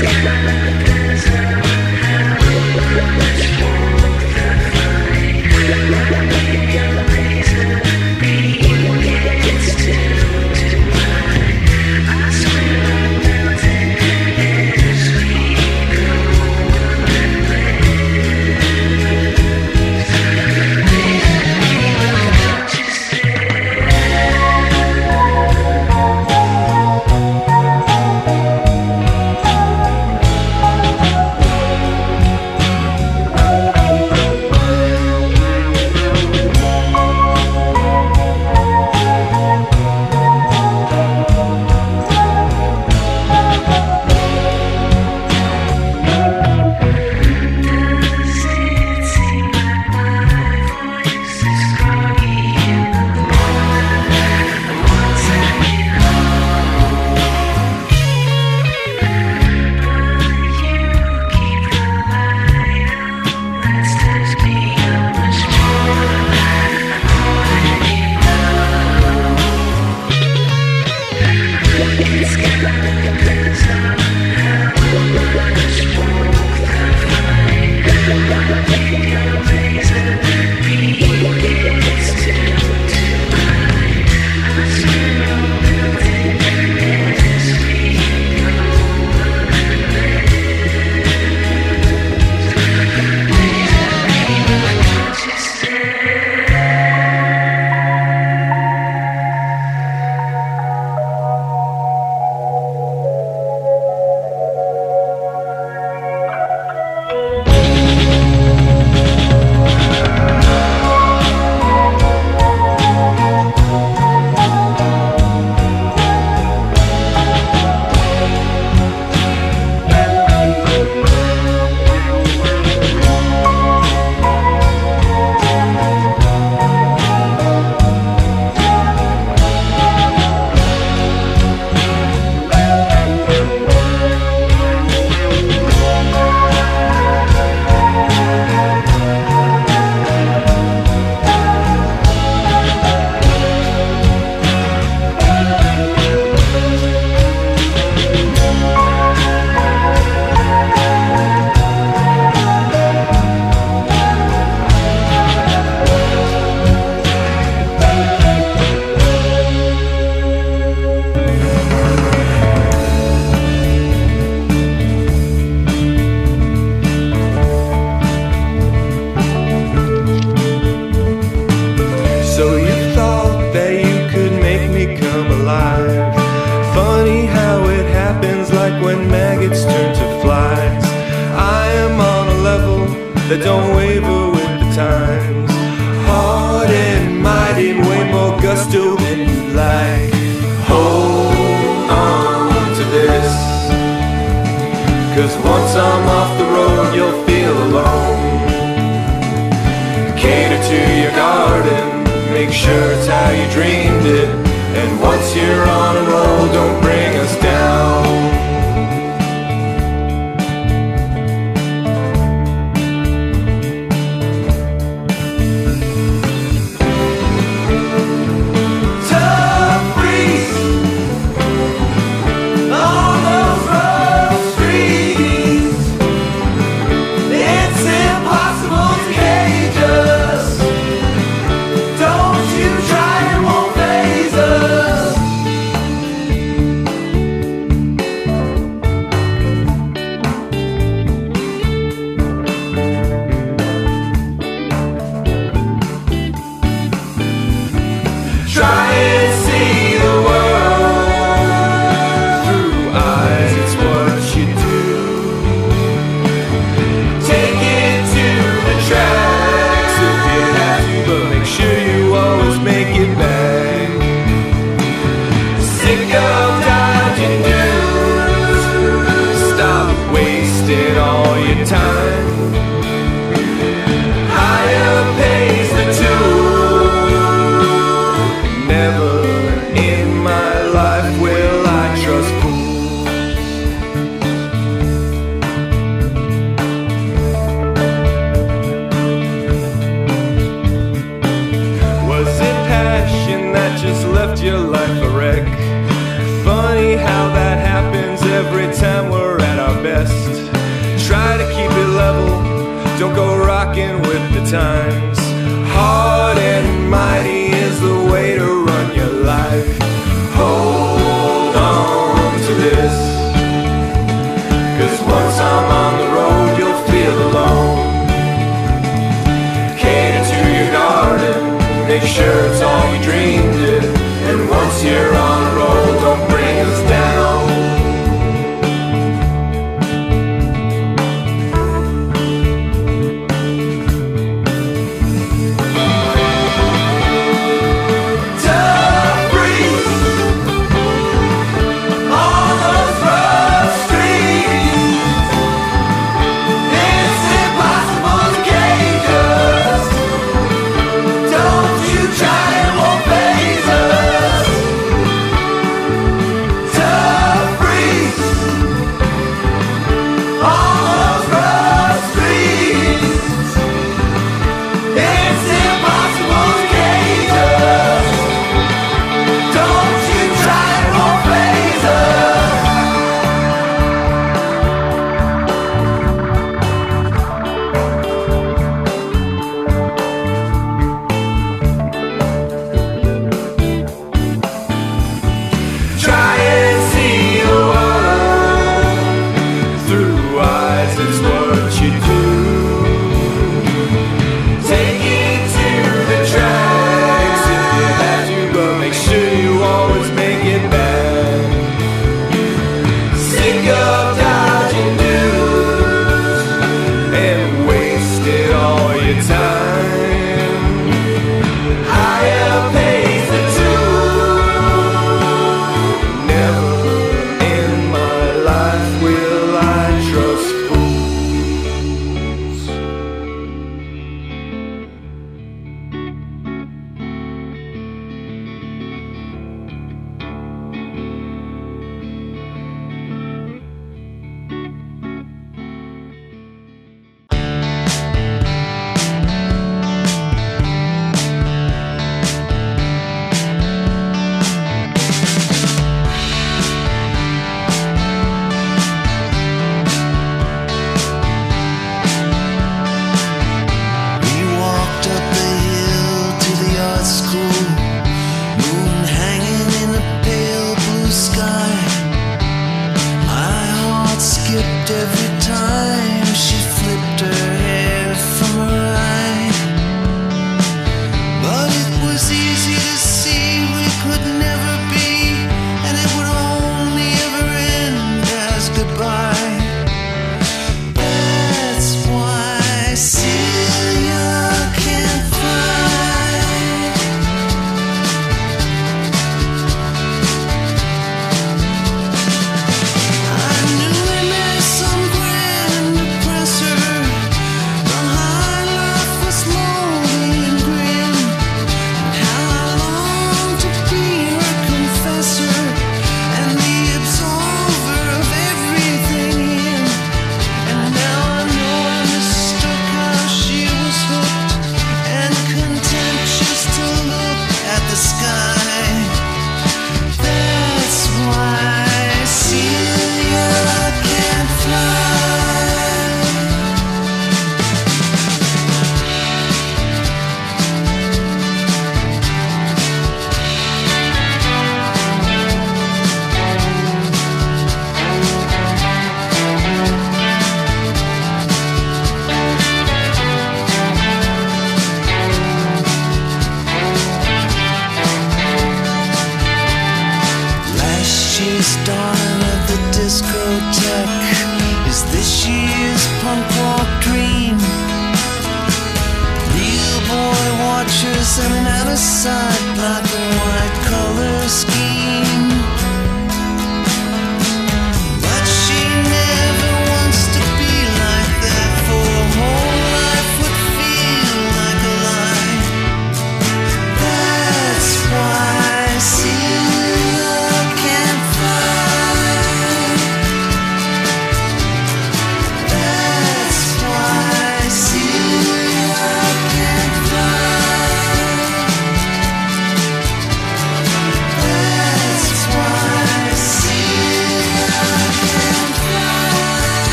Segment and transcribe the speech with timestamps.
[0.00, 0.77] i'm Yeah.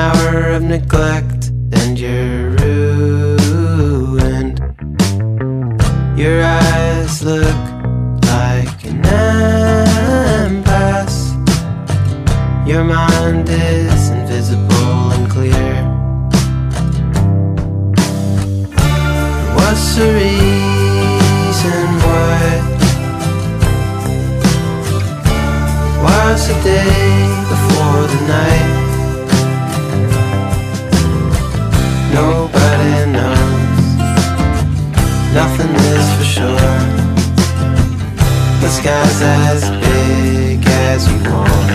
[0.00, 2.50] hour of neglect and you're
[3.42, 4.56] ruined.
[6.18, 7.60] Your eyes look
[8.36, 9.04] like an
[10.46, 11.16] empress.
[12.70, 15.74] Your mind is invisible and clear.
[19.56, 22.38] What's the reason why?
[26.02, 27.09] Why's the day?
[36.20, 36.56] for sure.
[38.60, 41.69] The sky's as big as you want.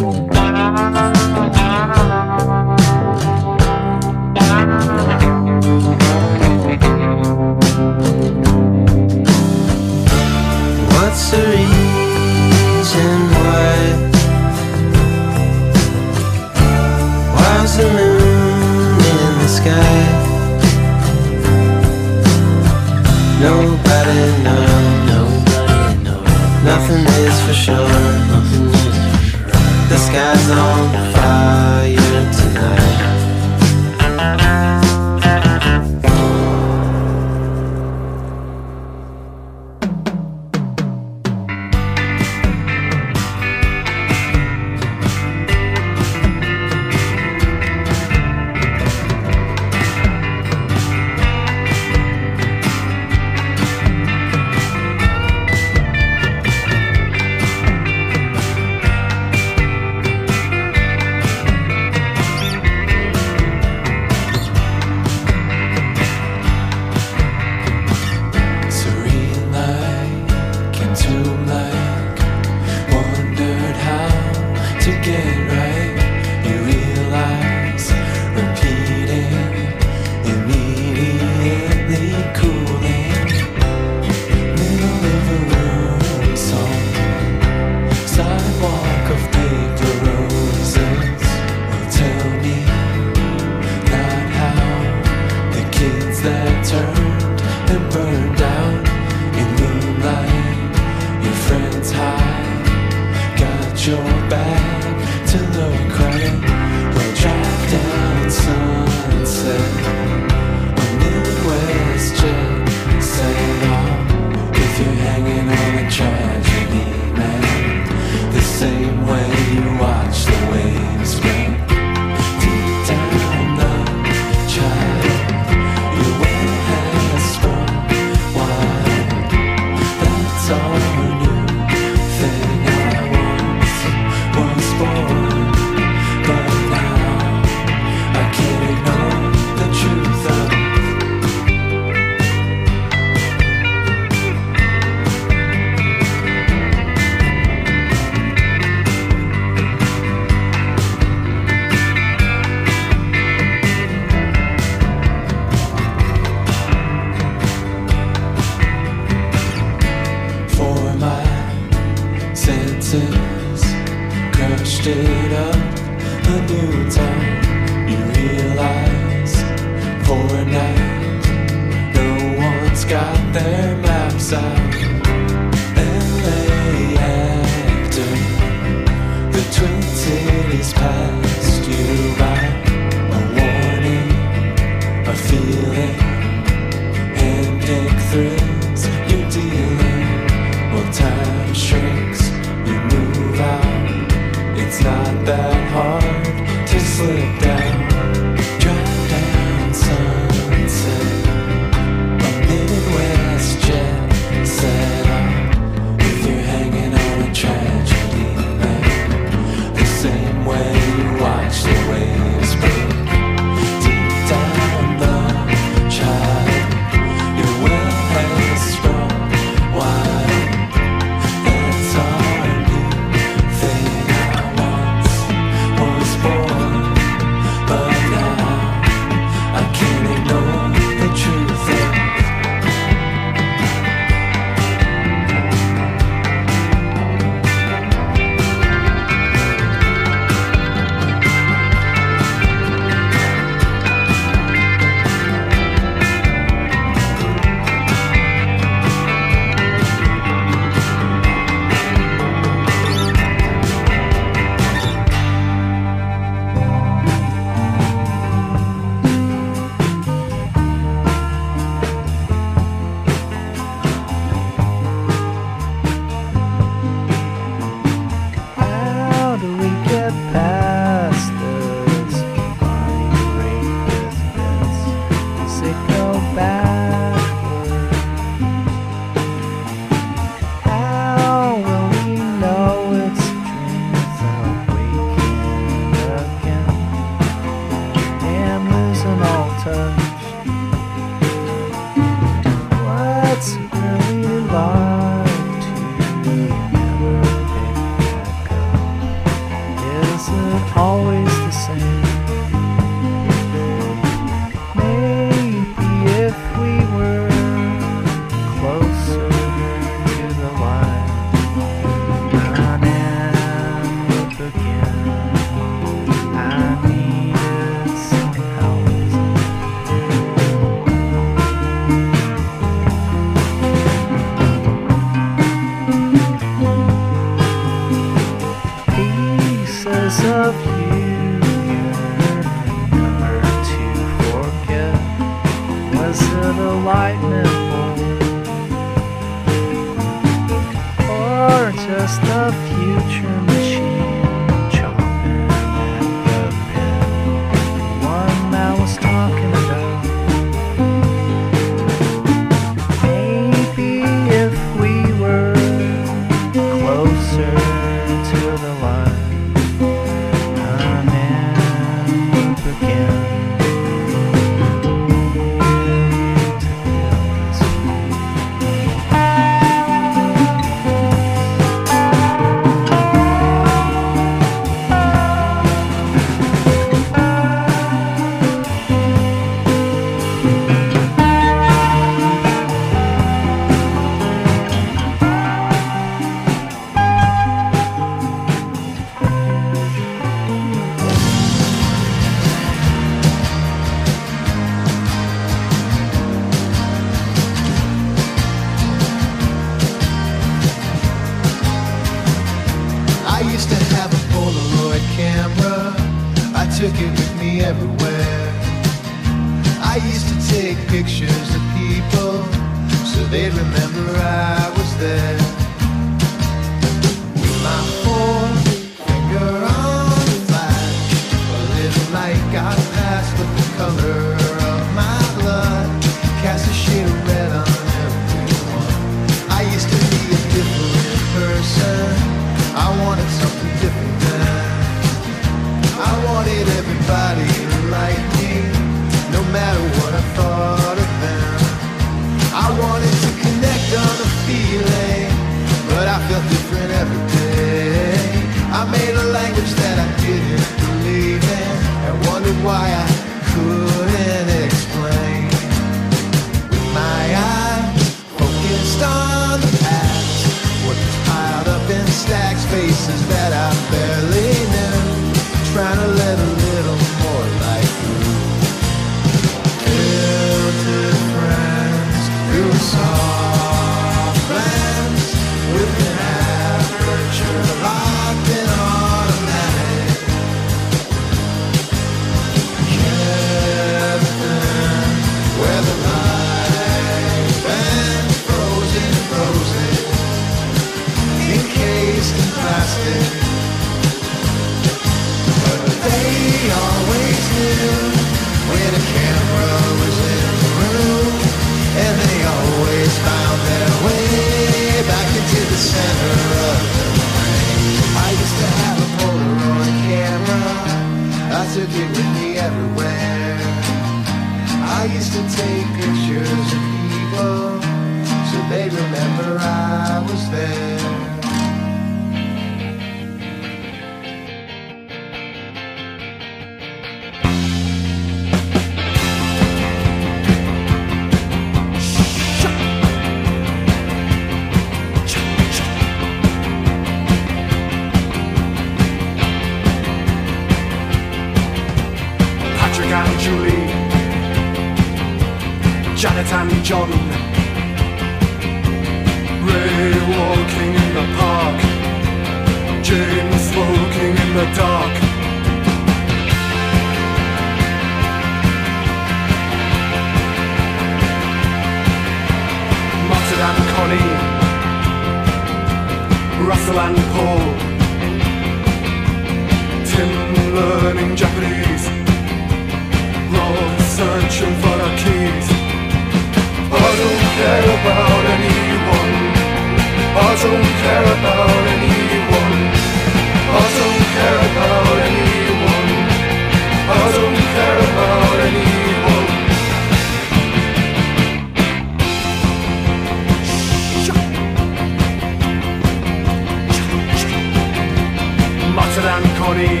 [599.58, 600.00] کنی.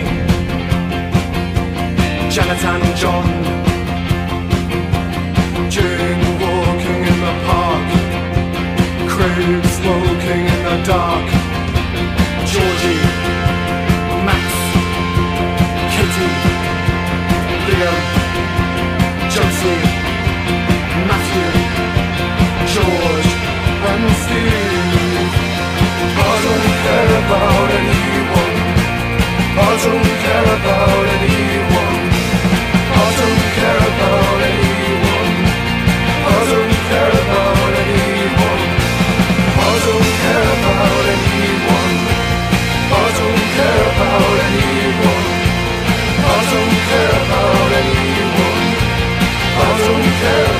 [2.30, 3.71] جنتن جان.
[50.22, 50.51] Yeah.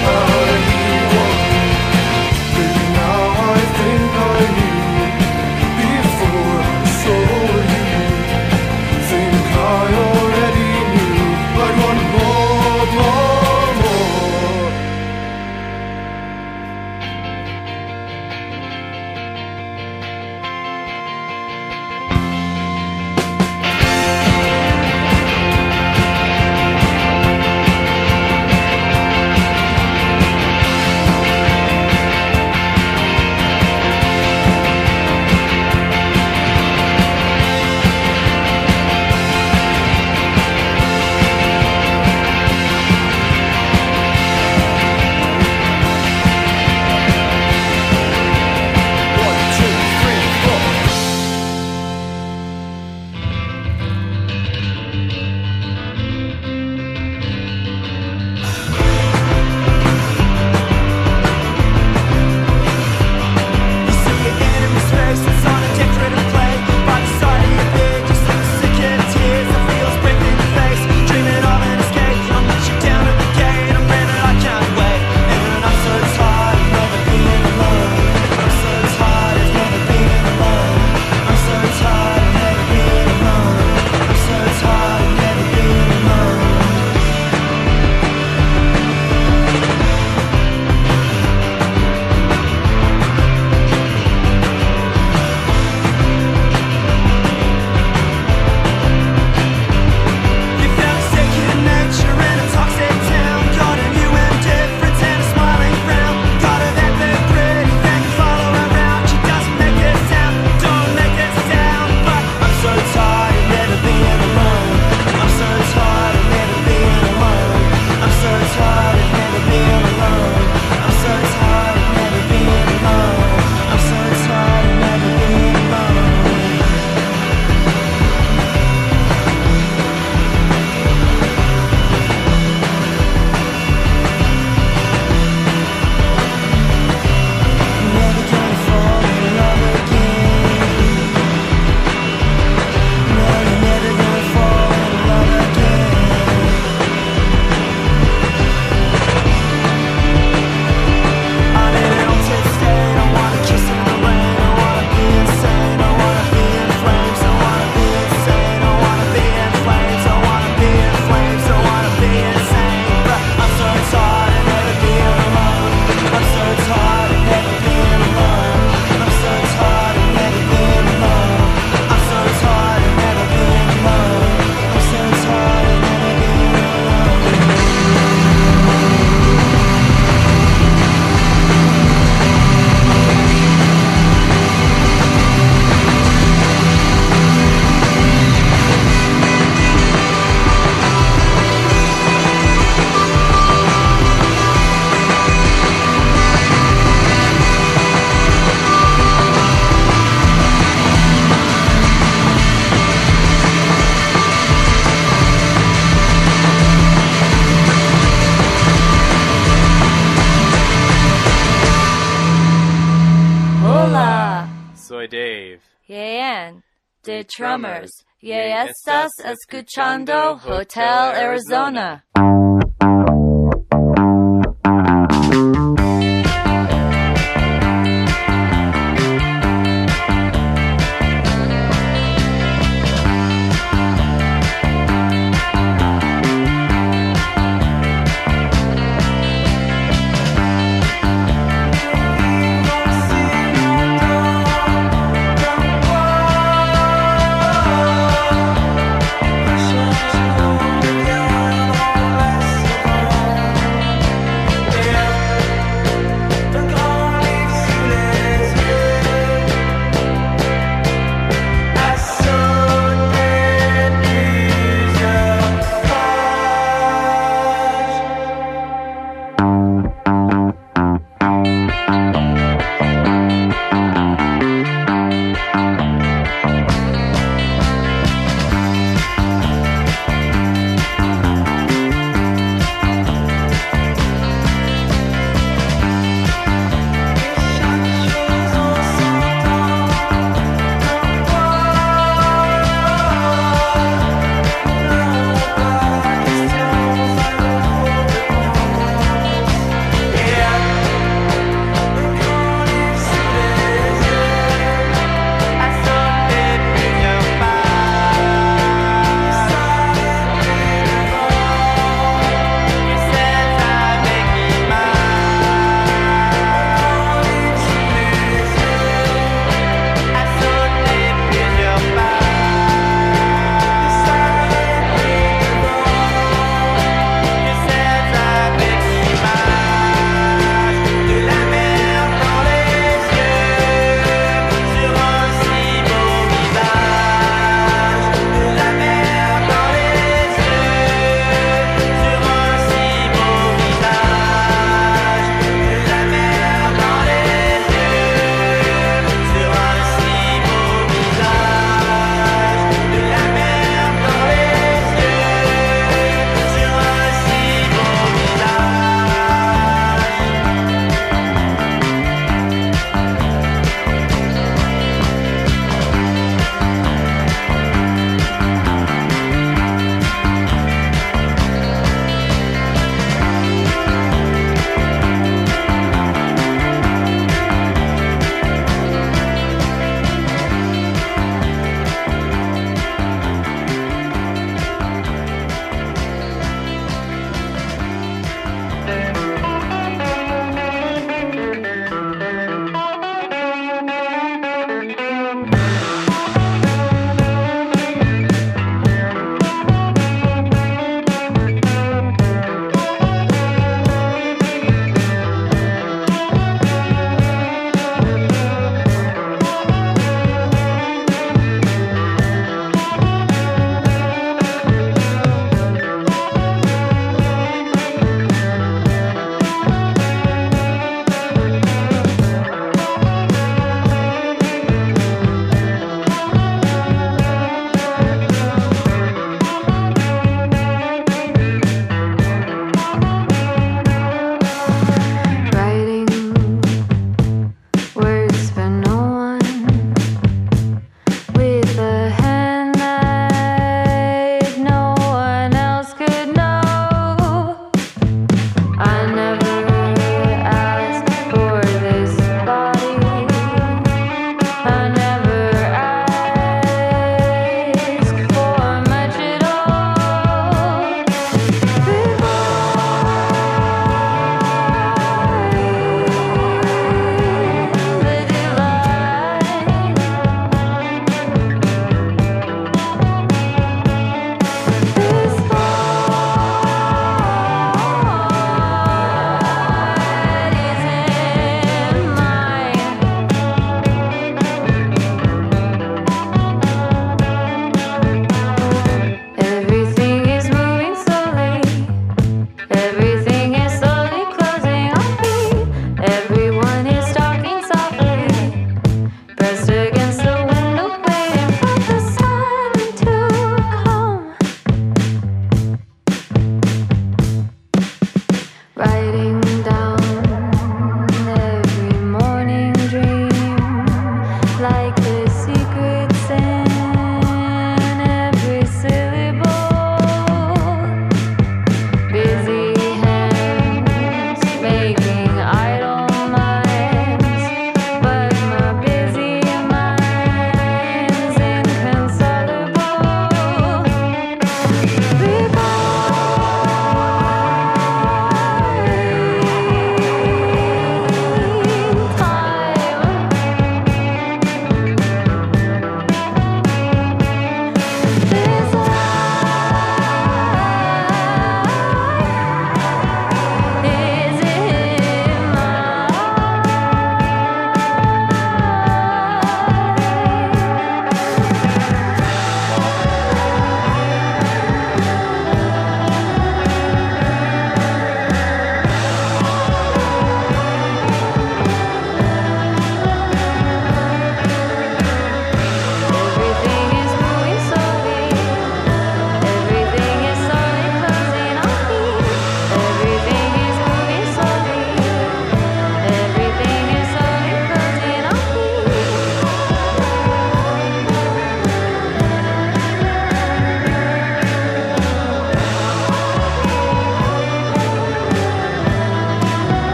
[219.53, 222.05] Escuchando Hotel Arizona.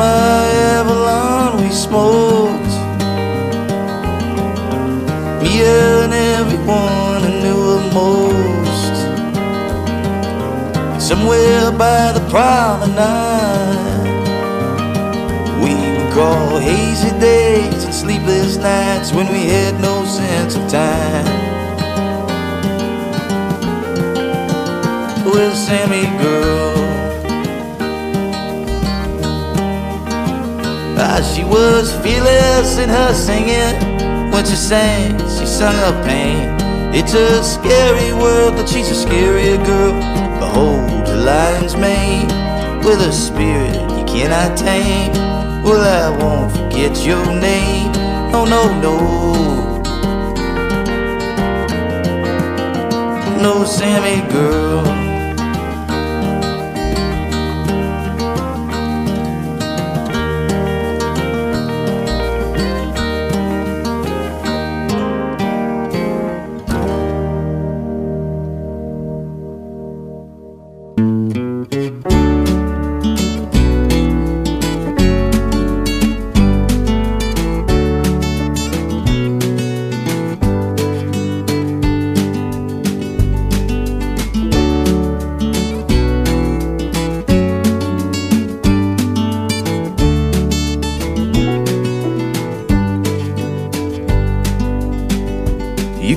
[0.00, 0.46] My
[0.78, 2.74] Avalon we smoked.
[5.42, 7.66] Me and everyone I knew
[8.00, 8.96] most.
[11.08, 14.08] Somewhere by the promenade
[15.62, 21.26] We would call hazy days and sleepless nights When we had no sense of time.
[25.26, 26.79] Well, Sammy girl
[31.02, 34.30] Ah, she was fearless in her singing.
[34.30, 36.60] When she sang, she sung her pain.
[36.94, 39.94] It's a scary world, but she's a scarier girl.
[40.38, 42.28] Behold, the lion's mane
[42.84, 45.12] with a spirit you cannot tame.
[45.64, 47.92] Well, I won't forget your name.
[48.34, 48.94] Oh, no, no.
[53.40, 54.89] No, Sammy girl.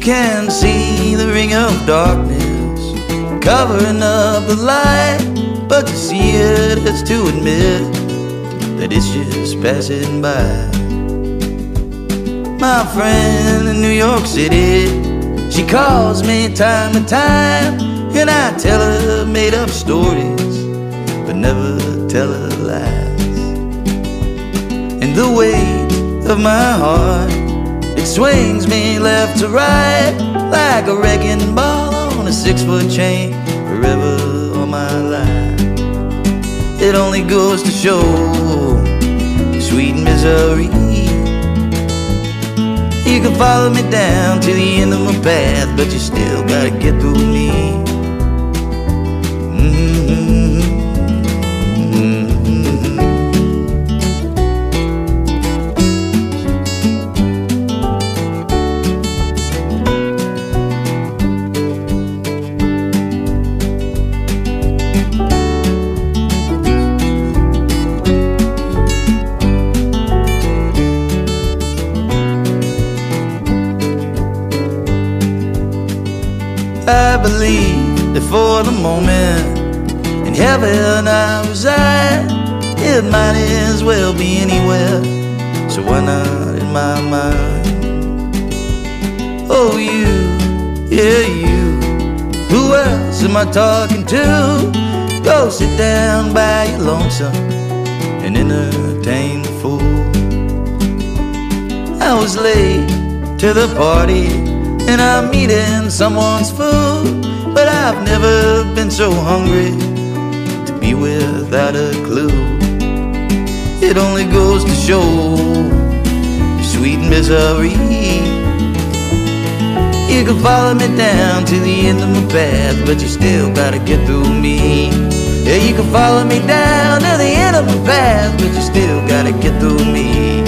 [0.03, 2.91] Can see the ring of darkness
[3.41, 7.83] covering up the light, but to see it is to admit
[8.77, 10.43] that it's just passing by.
[12.59, 14.87] My friend in New York City,
[15.49, 17.79] she calls me time and time,
[18.13, 20.65] and I tell her made up stories,
[21.25, 23.37] but never tell her lies.
[25.01, 27.42] And the weight of my heart
[28.05, 30.15] swings me left to right
[30.51, 33.31] like a wrecking ball on a six foot chain
[33.67, 35.59] forever all my life.
[36.81, 38.01] It only goes to show
[39.59, 40.65] sweet misery.
[43.09, 46.71] You can follow me down to the end of my path, but you still gotta
[46.71, 47.82] get through me.
[78.63, 79.59] The moment
[80.27, 82.25] in heaven I reside.
[82.79, 85.01] It might as well be anywhere,
[85.69, 87.63] so why not in my mind?
[89.49, 90.07] Oh, you,
[90.89, 91.63] yeah, you.
[92.49, 95.23] Who else am I talking to?
[95.23, 97.35] Go sit down by your lonesome
[98.25, 99.81] and entertain the fool.
[102.01, 102.87] I was late
[103.39, 104.27] to the party
[104.89, 107.22] and I'm eating someone's food.
[107.83, 109.71] I've never been so hungry
[110.65, 112.31] to be without a clue.
[113.81, 115.03] It only goes to show
[116.63, 117.75] sweet misery.
[120.07, 123.79] You can follow me down to the end of my path, but you still gotta
[123.79, 124.87] get through me.
[125.43, 129.05] Yeah, you can follow me down to the end of my path, but you still
[129.09, 130.42] gotta get through me.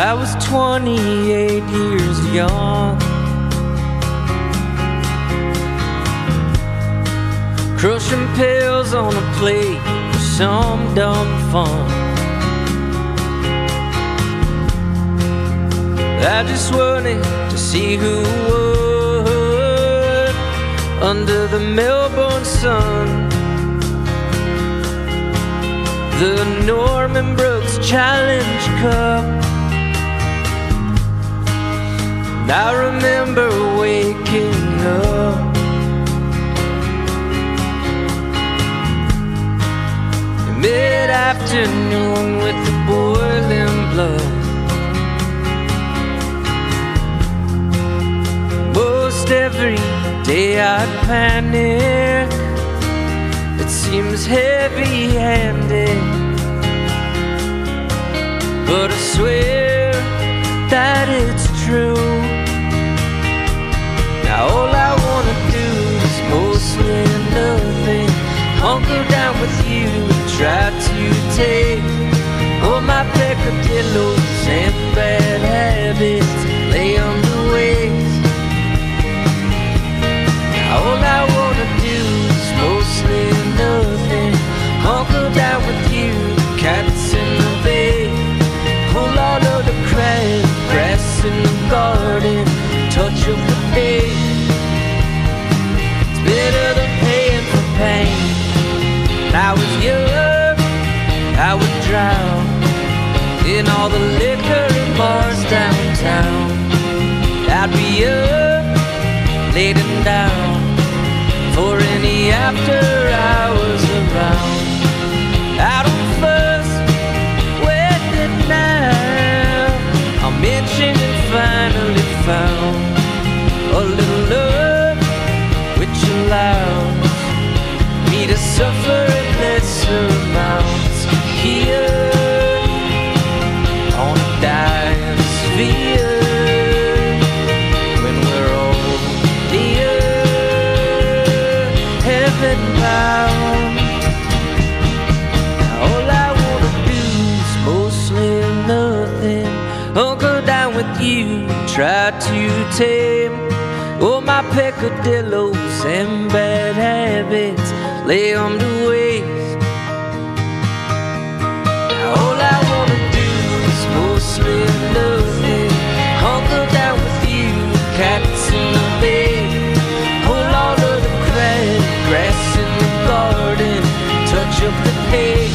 [0.00, 2.96] I was 28 years young.
[7.76, 9.80] Crushing pills on a plate
[10.12, 11.90] for some dumb fun.
[16.22, 20.34] I just wanted to see who would
[21.02, 23.28] under the Melbourne sun.
[26.20, 29.37] The Norman Brookes Challenge Cup.
[32.48, 35.54] And I remember waking up.
[40.56, 44.32] Mid afternoon with the boiling blood.
[48.74, 49.76] Most every
[50.24, 52.32] day I panic.
[53.60, 56.00] It seems heavy handed.
[58.66, 59.92] But I swear
[60.70, 62.37] that it's true.
[64.38, 65.68] All I wanna do
[66.08, 67.02] is mostly
[67.34, 68.08] nothing.
[68.62, 71.00] Hunker down with you and try to
[71.34, 71.82] take
[72.62, 76.38] all my peccadillos and bad habits,
[76.72, 78.24] lay on the waste.
[80.76, 82.00] All I wanna do
[82.38, 83.26] is mostly
[83.64, 84.32] nothing.
[84.86, 86.14] Hunker down with you,
[86.62, 88.06] cats in the bay.
[88.92, 92.44] Pull all of the crab, grass in the garden,
[92.90, 93.47] touch of
[103.58, 106.50] in all the liquor bars downtown.
[107.50, 110.76] I'd be up, laying down
[111.54, 114.57] for any after hours around.
[154.80, 157.72] My peccadillos and bad habits,
[158.06, 159.58] lay on to waste.
[161.90, 163.28] Now all I wanna do
[163.72, 164.60] is mostly
[164.94, 165.70] nothing.
[166.24, 167.52] Hunker down with you,
[167.96, 169.36] cats in the bay.
[170.24, 173.82] Pull all of the crab, grass in the garden,
[174.26, 175.47] touch of the hay.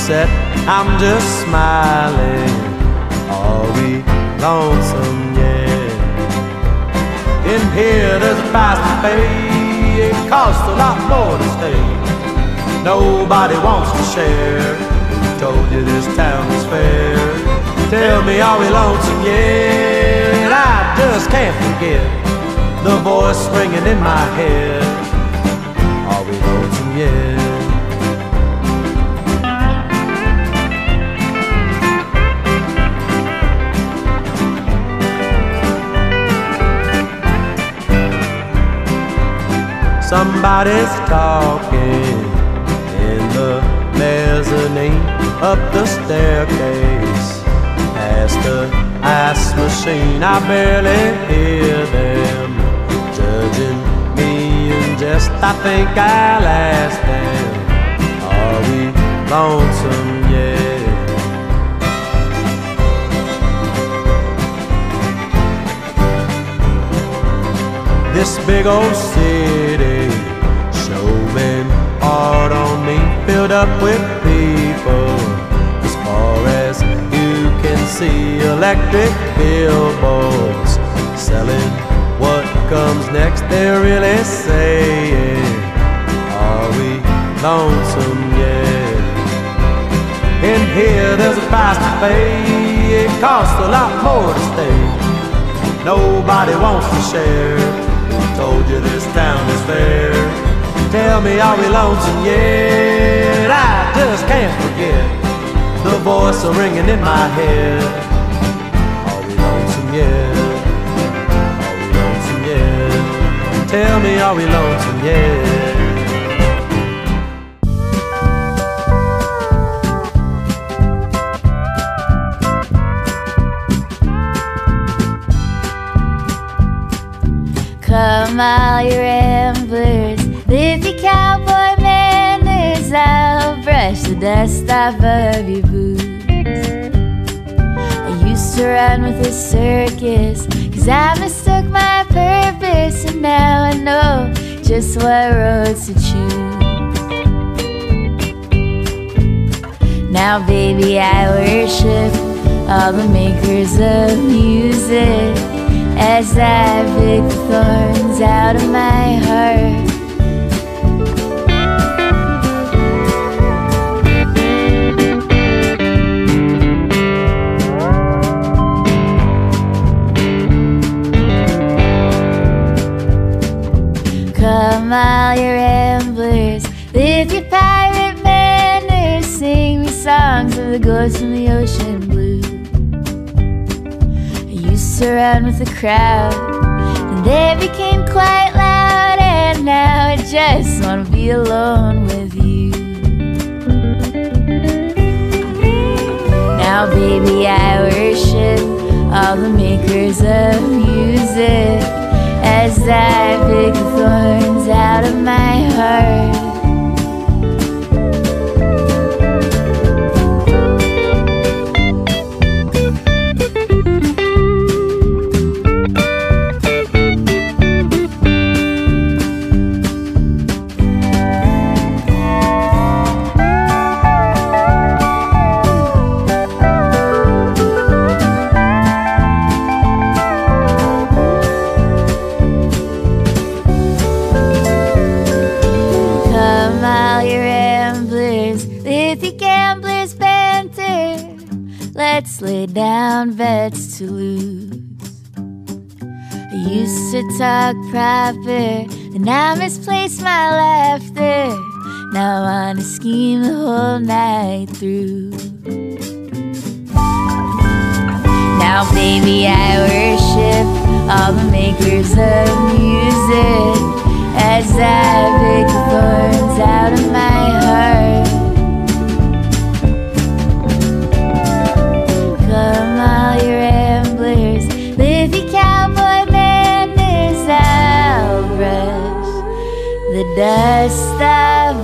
[0.00, 0.28] Upset.
[0.66, 2.48] I'm just smiling.
[3.28, 4.00] Are we
[4.40, 5.92] lonesome yet?
[7.44, 10.08] In here, there's a price to pay.
[10.08, 11.82] It costs a lot more to stay.
[12.82, 14.76] Nobody wants to share.
[15.38, 17.16] Told you this town is fair?
[17.90, 20.50] Tell me, are we lonesome yet?
[20.50, 22.04] I just can't forget
[22.84, 24.82] the voice ringing in my head.
[26.08, 27.39] Are we lonesome yet?
[40.10, 42.18] Somebody's talking
[43.06, 43.62] in the
[43.94, 45.06] mezzanine
[45.40, 47.42] up the staircase
[47.94, 48.68] past the
[49.04, 50.20] ice machine.
[50.20, 52.50] I barely hear them
[53.14, 53.80] judging
[54.16, 57.54] me and just I think I'll ask them,
[58.34, 58.80] Are we
[59.30, 60.80] lonesome yet?
[68.12, 69.99] This big old city
[72.20, 75.08] hard on me, filled up with people
[75.88, 76.76] as far as
[77.16, 77.32] you
[77.64, 78.20] can see.
[78.56, 80.72] Electric billboards
[81.16, 81.70] selling
[82.20, 83.40] what comes next.
[83.48, 85.48] They're really saying,
[86.44, 86.90] Are we
[87.48, 89.00] lonesome yet?
[90.52, 93.00] In here, there's a price to pay.
[93.02, 94.80] It costs a lot more to stay.
[95.92, 97.58] Nobody wants to share.
[98.10, 100.49] Who told you this town is fair?
[100.90, 103.48] Tell me, are we lonesome yet?
[103.48, 105.06] I just can't forget
[105.84, 107.82] the voice ringing in my head.
[109.06, 110.36] Are we lonesome yet?
[111.60, 113.68] Are we lonesome yet?
[113.68, 115.70] Tell me, are we lonesome yet?
[127.80, 129.19] Come all you
[134.10, 136.02] the dust off of your boots.
[138.08, 143.74] I used to run with a circus, cause I mistook my purpose, and now I
[143.74, 144.32] know
[144.64, 146.34] just what roads to choose.
[150.10, 152.12] Now, baby, I worship
[152.68, 155.36] all the makers of music
[155.96, 159.79] as I pick the thorns out of my heart.
[174.90, 181.30] Come all you ramblers, live your pirate manners, sing me songs of the ghosts from
[181.30, 182.40] the ocean blue.
[184.48, 190.16] I used to run with the crowd, and they became quite loud, and now I
[190.16, 192.70] just wanna be alone with you.
[196.58, 198.60] Now, baby, I worship
[199.14, 201.89] all the makers of music
[202.50, 206.49] as I pick the thorns out of my heart.
[243.00, 244.74] Down bets to lose.
[246.52, 248.66] I used to talk proper,
[249.14, 251.40] and I misplaced my laughter.
[252.12, 255.30] Now I wanna scheme the whole night through.
[258.64, 260.66] Now, baby, I worship
[261.14, 263.78] all the makers of music
[264.52, 268.39] as I pick the thorns out of my heart.
[280.40, 281.76] The dust off